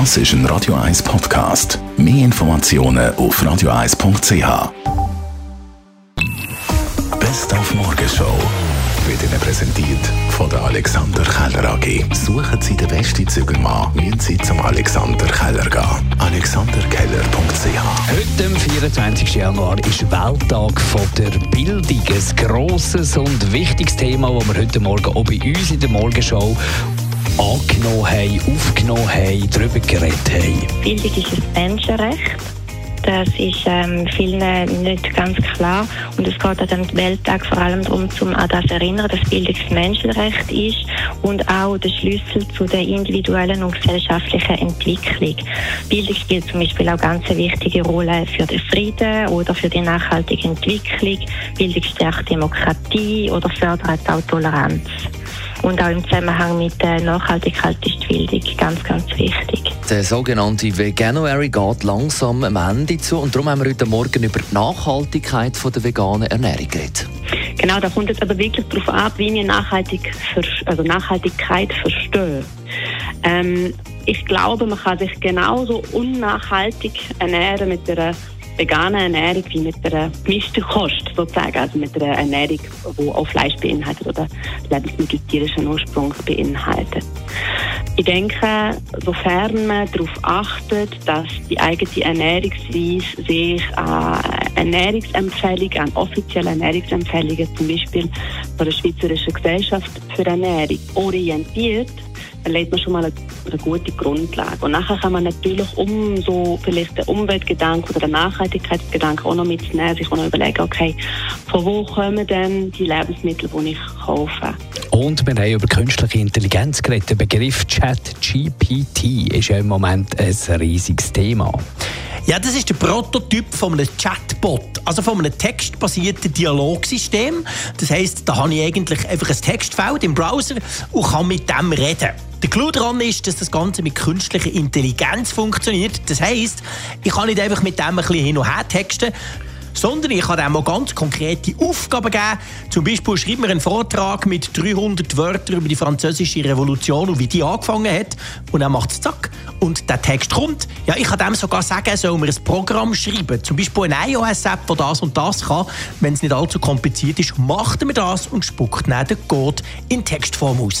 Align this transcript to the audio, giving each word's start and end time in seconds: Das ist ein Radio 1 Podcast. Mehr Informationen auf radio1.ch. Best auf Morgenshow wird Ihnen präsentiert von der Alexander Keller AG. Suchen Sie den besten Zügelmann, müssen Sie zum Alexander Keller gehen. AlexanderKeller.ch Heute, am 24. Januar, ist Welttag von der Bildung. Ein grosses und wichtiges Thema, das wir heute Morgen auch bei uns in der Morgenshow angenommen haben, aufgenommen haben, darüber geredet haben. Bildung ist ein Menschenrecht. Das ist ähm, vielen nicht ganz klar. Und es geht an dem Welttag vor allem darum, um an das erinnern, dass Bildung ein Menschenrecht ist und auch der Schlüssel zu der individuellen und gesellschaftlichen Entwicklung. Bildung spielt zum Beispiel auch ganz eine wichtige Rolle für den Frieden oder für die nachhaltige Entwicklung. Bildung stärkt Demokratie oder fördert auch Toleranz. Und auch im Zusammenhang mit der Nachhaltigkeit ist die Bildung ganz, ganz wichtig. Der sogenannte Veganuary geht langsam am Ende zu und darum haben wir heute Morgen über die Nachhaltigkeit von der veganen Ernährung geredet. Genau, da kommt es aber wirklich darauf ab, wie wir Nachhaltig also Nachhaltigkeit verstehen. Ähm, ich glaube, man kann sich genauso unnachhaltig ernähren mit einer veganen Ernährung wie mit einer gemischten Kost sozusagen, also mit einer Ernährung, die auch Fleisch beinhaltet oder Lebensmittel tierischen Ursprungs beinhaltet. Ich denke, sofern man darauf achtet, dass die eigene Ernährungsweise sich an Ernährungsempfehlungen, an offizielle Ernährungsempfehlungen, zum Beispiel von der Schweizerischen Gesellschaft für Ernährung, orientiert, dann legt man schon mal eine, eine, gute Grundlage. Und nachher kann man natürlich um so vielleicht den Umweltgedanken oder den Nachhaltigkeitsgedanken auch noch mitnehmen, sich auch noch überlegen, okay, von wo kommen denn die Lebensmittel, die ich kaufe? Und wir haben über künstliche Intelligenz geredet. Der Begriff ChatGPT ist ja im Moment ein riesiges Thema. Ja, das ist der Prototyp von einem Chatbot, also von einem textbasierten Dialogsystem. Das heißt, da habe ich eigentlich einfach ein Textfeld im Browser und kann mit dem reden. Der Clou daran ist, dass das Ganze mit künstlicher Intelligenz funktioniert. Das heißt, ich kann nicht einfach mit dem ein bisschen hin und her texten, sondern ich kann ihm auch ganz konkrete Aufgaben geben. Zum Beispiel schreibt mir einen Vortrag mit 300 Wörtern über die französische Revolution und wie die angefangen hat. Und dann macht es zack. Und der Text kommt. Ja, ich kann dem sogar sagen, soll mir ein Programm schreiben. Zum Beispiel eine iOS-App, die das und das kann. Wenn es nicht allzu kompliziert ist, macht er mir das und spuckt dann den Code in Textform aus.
Das 0.00 0.16
ist 0.16 0.32
ein 0.32 0.44
Radio 0.46 0.74
1 0.74 1.04
Podcast. 1.04 1.78
Mehr 1.96 2.24
Informationen 2.24 3.14
auf 3.14 3.40
radio1.ch. 3.40 4.72
Best 7.20 7.54
auf 7.54 7.74
Morgenshow 7.76 8.36
wird 9.06 9.22
Ihnen 9.22 9.38
präsentiert 9.38 10.04
von 10.30 10.50
der 10.50 10.64
Alexander 10.64 11.22
Keller 11.22 11.74
AG. 11.74 12.12
Suchen 12.12 12.60
Sie 12.60 12.76
den 12.76 12.88
besten 12.88 13.28
Zügelmann, 13.28 13.94
müssen 13.94 14.18
Sie 14.18 14.36
zum 14.38 14.60
Alexander 14.62 15.26
Keller 15.26 15.70
gehen. 15.70 16.14
AlexanderKeller.ch 16.18 18.10
Heute, 18.10 18.46
am 18.46 18.56
24. 18.56 19.34
Januar, 19.36 19.78
ist 19.86 20.02
Welttag 20.10 20.80
von 20.80 21.08
der 21.16 21.30
Bildung. 21.50 22.02
Ein 22.08 22.36
grosses 22.48 23.16
und 23.16 23.52
wichtiges 23.52 23.94
Thema, 23.94 24.28
das 24.32 24.48
wir 24.48 24.60
heute 24.60 24.80
Morgen 24.80 25.06
auch 25.06 25.24
bei 25.24 25.38
uns 25.40 25.70
in 25.70 25.78
der 25.78 25.90
Morgenshow 25.90 26.56
angenommen 27.38 28.06
haben, 28.06 28.54
aufgenommen 28.54 29.12
haben, 29.12 29.50
darüber 29.50 29.80
geredet 29.80 30.30
haben. 30.30 30.82
Bildung 30.82 31.14
ist 31.16 31.32
ein 31.32 31.68
Menschenrecht. 31.68 32.36
Das 33.02 33.28
ist 33.38 33.64
ähm, 33.66 34.06
vielen 34.16 34.82
nicht 34.82 35.14
ganz 35.14 35.36
klar. 35.54 35.86
Und 36.16 36.26
es 36.26 36.38
geht 36.38 36.60
an 36.60 36.68
dem 36.68 36.96
Welttag 36.96 37.44
vor 37.44 37.58
allem 37.58 37.82
darum, 37.82 38.08
um 38.20 38.34
an 38.34 38.48
das 38.48 38.64
erinnern, 38.70 39.08
dass 39.08 39.20
Bildung 39.28 39.54
ein 39.68 39.74
Menschenrecht 39.74 40.50
ist 40.50 40.86
und 41.20 41.46
auch 41.48 41.76
der 41.76 41.90
Schlüssel 41.90 42.48
zu 42.56 42.64
der 42.64 42.80
individuellen 42.80 43.62
und 43.62 43.74
gesellschaftlichen 43.74 44.54
Entwicklung. 44.54 45.36
Bildung 45.90 46.14
spielt 46.14 46.46
zum 46.46 46.60
Beispiel 46.60 46.88
auch 46.88 46.98
ganz 46.98 47.26
eine 47.28 47.36
wichtige 47.36 47.82
Rolle 47.82 48.24
für 48.26 48.46
den 48.46 48.60
Frieden 48.60 49.28
oder 49.28 49.54
für 49.54 49.68
die 49.68 49.82
nachhaltige 49.82 50.48
Entwicklung. 50.48 51.18
Bildung 51.58 51.82
stärkt 51.82 52.30
Demokratie 52.30 53.30
oder 53.30 53.50
fördert 53.50 54.00
auch 54.08 54.22
Toleranz. 54.22 54.88
Und 55.64 55.80
auch 55.82 55.88
im 55.88 56.04
Zusammenhang 56.04 56.58
mit 56.58 56.80
der 56.82 57.00
Nachhaltigkeit 57.00 57.74
ist 57.86 58.02
die 58.02 58.26
Bildung 58.26 58.56
ganz, 58.58 58.84
ganz 58.84 59.08
wichtig. 59.16 59.62
Der 59.88 60.04
sogenannte 60.04 60.76
Veganuary 60.76 61.48
geht 61.48 61.84
langsam 61.84 62.44
am 62.44 62.56
Ende 62.56 62.98
zu 62.98 63.16
und 63.16 63.34
darum 63.34 63.48
haben 63.48 63.64
wir 63.64 63.70
heute 63.70 63.86
Morgen 63.86 64.24
über 64.24 64.40
die 64.40 64.54
Nachhaltigkeit 64.54 65.56
von 65.56 65.72
der 65.72 65.82
veganen 65.82 66.30
Ernährung 66.30 66.68
geredet. 66.68 67.08
Genau, 67.56 67.80
da 67.80 67.88
kommt 67.88 68.10
es 68.10 68.20
aber 68.20 68.36
wirklich 68.36 68.66
darauf 68.68 68.88
ab, 68.90 69.12
wie 69.16 69.32
wir 69.32 69.44
Nachhaltig 69.44 70.12
also 70.66 70.82
Nachhaltigkeit 70.82 71.72
verstehen. 71.72 72.44
Ähm, 73.22 73.72
ich 74.04 74.22
glaube, 74.26 74.66
man 74.66 74.78
kann 74.78 74.98
sich 74.98 75.18
genauso 75.18 75.82
unnachhaltig 75.92 76.92
ernähren 77.20 77.70
mit 77.70 77.88
einer 77.88 78.14
veganen 78.56 79.14
Ernährung 79.14 79.44
wie 79.50 79.60
mit 79.60 79.74
einer 79.84 80.10
gemischten 80.24 80.62
Kost 80.62 81.10
sozusagen, 81.16 81.56
also 81.56 81.78
mit 81.78 81.94
einer 82.00 82.16
Ernährung, 82.16 82.58
die 82.98 83.08
auch 83.08 83.26
Fleisch 83.26 83.56
beinhaltet 83.56 84.06
oder 84.06 84.26
Lebensmittel 84.70 85.18
tierischen 85.28 85.66
Ursprungs 85.66 86.22
beinhaltet. 86.22 87.04
Ich 87.96 88.04
denke, 88.04 88.76
sofern 89.04 89.66
man 89.66 89.88
darauf 89.92 90.10
achtet, 90.22 90.90
dass 91.06 91.26
die 91.48 91.58
eigene 91.60 92.04
Ernährungsweise 92.04 93.22
sich 93.26 93.62
an 93.76 94.20
Ernährungsempfehlungen, 94.56 95.78
an 95.78 95.92
offizielle 95.94 96.50
Ernährungsempfehlungen, 96.50 97.56
zum 97.56 97.68
Beispiel 97.68 98.08
von 98.56 98.66
der 98.66 98.72
Schweizerischen 98.72 99.32
Gesellschaft 99.32 99.90
für 100.16 100.26
Ernährung, 100.26 100.78
orientiert, 100.94 101.92
dann 102.44 102.52
legt 102.52 102.70
man 102.70 102.80
schon 102.80 102.92
mal 102.92 103.04
eine, 103.04 103.12
eine, 103.46 103.58
gute 103.58 103.90
Grundlage. 103.92 104.64
Und 104.64 104.72
nachher 104.72 104.98
kann 104.98 105.12
man 105.12 105.24
natürlich 105.24 105.66
um 105.76 106.16
so 106.18 106.58
vielleicht 106.62 106.96
den 106.96 107.04
Umweltgedanken 107.06 107.90
oder 107.90 108.00
den 108.00 108.10
Nachhaltigkeitsgedanken 108.10 109.26
auch 109.26 109.34
noch 109.34 109.44
mitnehmen, 109.44 109.96
sich 109.96 110.10
auch 110.12 110.16
noch 110.16 110.26
überlegen, 110.26 110.60
okay, 110.60 110.94
von 111.50 111.64
wo 111.64 111.84
kommen 111.84 112.26
denn 112.26 112.70
die 112.72 112.84
Lebensmittel, 112.84 113.48
die 113.48 113.70
ich 113.70 113.78
kaufe? 114.04 114.54
Und 114.90 115.26
wir 115.26 115.34
haben 115.34 115.52
über 115.52 115.66
künstliche 115.66 116.18
Intelligenz 116.18 116.82
geredet. 116.82 117.10
Der 117.10 117.14
Begriff 117.16 117.66
ChatGPT 117.66 119.32
ist 119.32 119.48
ja 119.48 119.58
im 119.58 119.68
Moment 119.68 120.18
ein 120.20 120.60
riesiges 120.60 121.12
Thema. 121.12 121.50
Ja, 122.26 122.38
das 122.38 122.54
ist 122.54 122.70
der 122.70 122.74
Prototyp 122.74 123.52
von 123.54 123.74
einem 123.74 123.86
Chatbot, 123.98 124.80
also 124.86 125.02
von 125.02 125.18
einem 125.18 125.36
textbasierten 125.36 126.32
Dialogsystem. 126.32 127.44
Das 127.78 127.90
heißt, 127.90 128.22
da 128.26 128.36
habe 128.36 128.54
ich 128.54 128.62
eigentlich 128.62 129.06
einfach 129.08 129.28
ein 129.28 129.36
Textfeld 129.36 130.04
im 130.04 130.14
Browser 130.14 130.54
und 130.92 131.06
kann 131.06 131.28
mit 131.28 131.50
dem 131.50 131.72
reden. 131.72 132.10
Der 132.44 132.50
Clou 132.50 132.70
daran 132.70 133.00
ist, 133.00 133.26
dass 133.26 133.36
das 133.36 133.50
Ganze 133.50 133.82
mit 133.82 133.94
künstlicher 133.94 134.52
Intelligenz 134.52 135.32
funktioniert. 135.32 135.98
Das 136.10 136.20
heißt, 136.20 136.62
ich 137.02 137.10
kann 137.10 137.26
nicht 137.26 137.40
einfach 137.40 137.62
mit 137.62 137.78
dem 137.78 137.86
ein 137.86 137.96
bisschen 137.96 138.16
hin 138.16 138.36
und 138.36 138.44
her 138.44 138.68
texten, 138.68 139.14
sondern 139.72 140.10
ich 140.10 140.20
kann 140.20 140.38
ihm 140.38 140.54
auch 140.54 140.62
ganz 140.62 140.94
konkrete 140.94 141.54
Aufgaben 141.58 142.10
geben. 142.10 142.38
Zum 142.68 142.84
Beispiel 142.84 143.16
schreibt 143.16 143.38
mir 143.38 143.48
einen 143.48 143.62
Vortrag 143.62 144.26
mit 144.26 144.54
300 144.58 145.16
Wörtern 145.16 145.56
über 145.56 145.68
die 145.68 145.74
französische 145.74 146.44
Revolution 146.44 147.08
und 147.08 147.18
wie 147.18 147.28
die 147.28 147.42
angefangen 147.42 147.90
hat. 147.90 148.14
Und 148.52 148.60
dann 148.60 148.72
macht 148.72 148.92
es 148.92 149.00
zack. 149.00 149.30
Und 149.60 149.88
der 149.88 150.02
Text 150.02 150.30
kommt. 150.30 150.68
Ja, 150.84 150.96
ich 150.98 151.04
kann 151.04 151.18
dem 151.18 151.34
sogar 151.34 151.62
sagen, 151.62 151.96
soll 151.96 152.18
mir 152.18 152.26
ein 152.26 152.44
Programm 152.44 152.94
schreiben. 152.94 153.42
Zum 153.42 153.56
Beispiel 153.56 153.84
eine 153.84 154.12
iOS-App, 154.12 154.66
die 154.70 154.76
das 154.76 155.00
und 155.00 155.16
das 155.16 155.46
kann. 155.46 155.64
Wenn 156.00 156.12
es 156.12 156.20
nicht 156.20 156.34
allzu 156.34 156.58
kompliziert 156.58 157.18
ist, 157.18 157.38
macht 157.38 157.80
er 157.80 157.86
mir 157.86 157.94
das 157.94 158.26
und 158.26 158.44
spuckt 158.44 158.86
dann 158.86 159.06
den 159.06 159.16
Code 159.28 159.62
in 159.88 160.04
Textform 160.04 160.60
aus. 160.60 160.80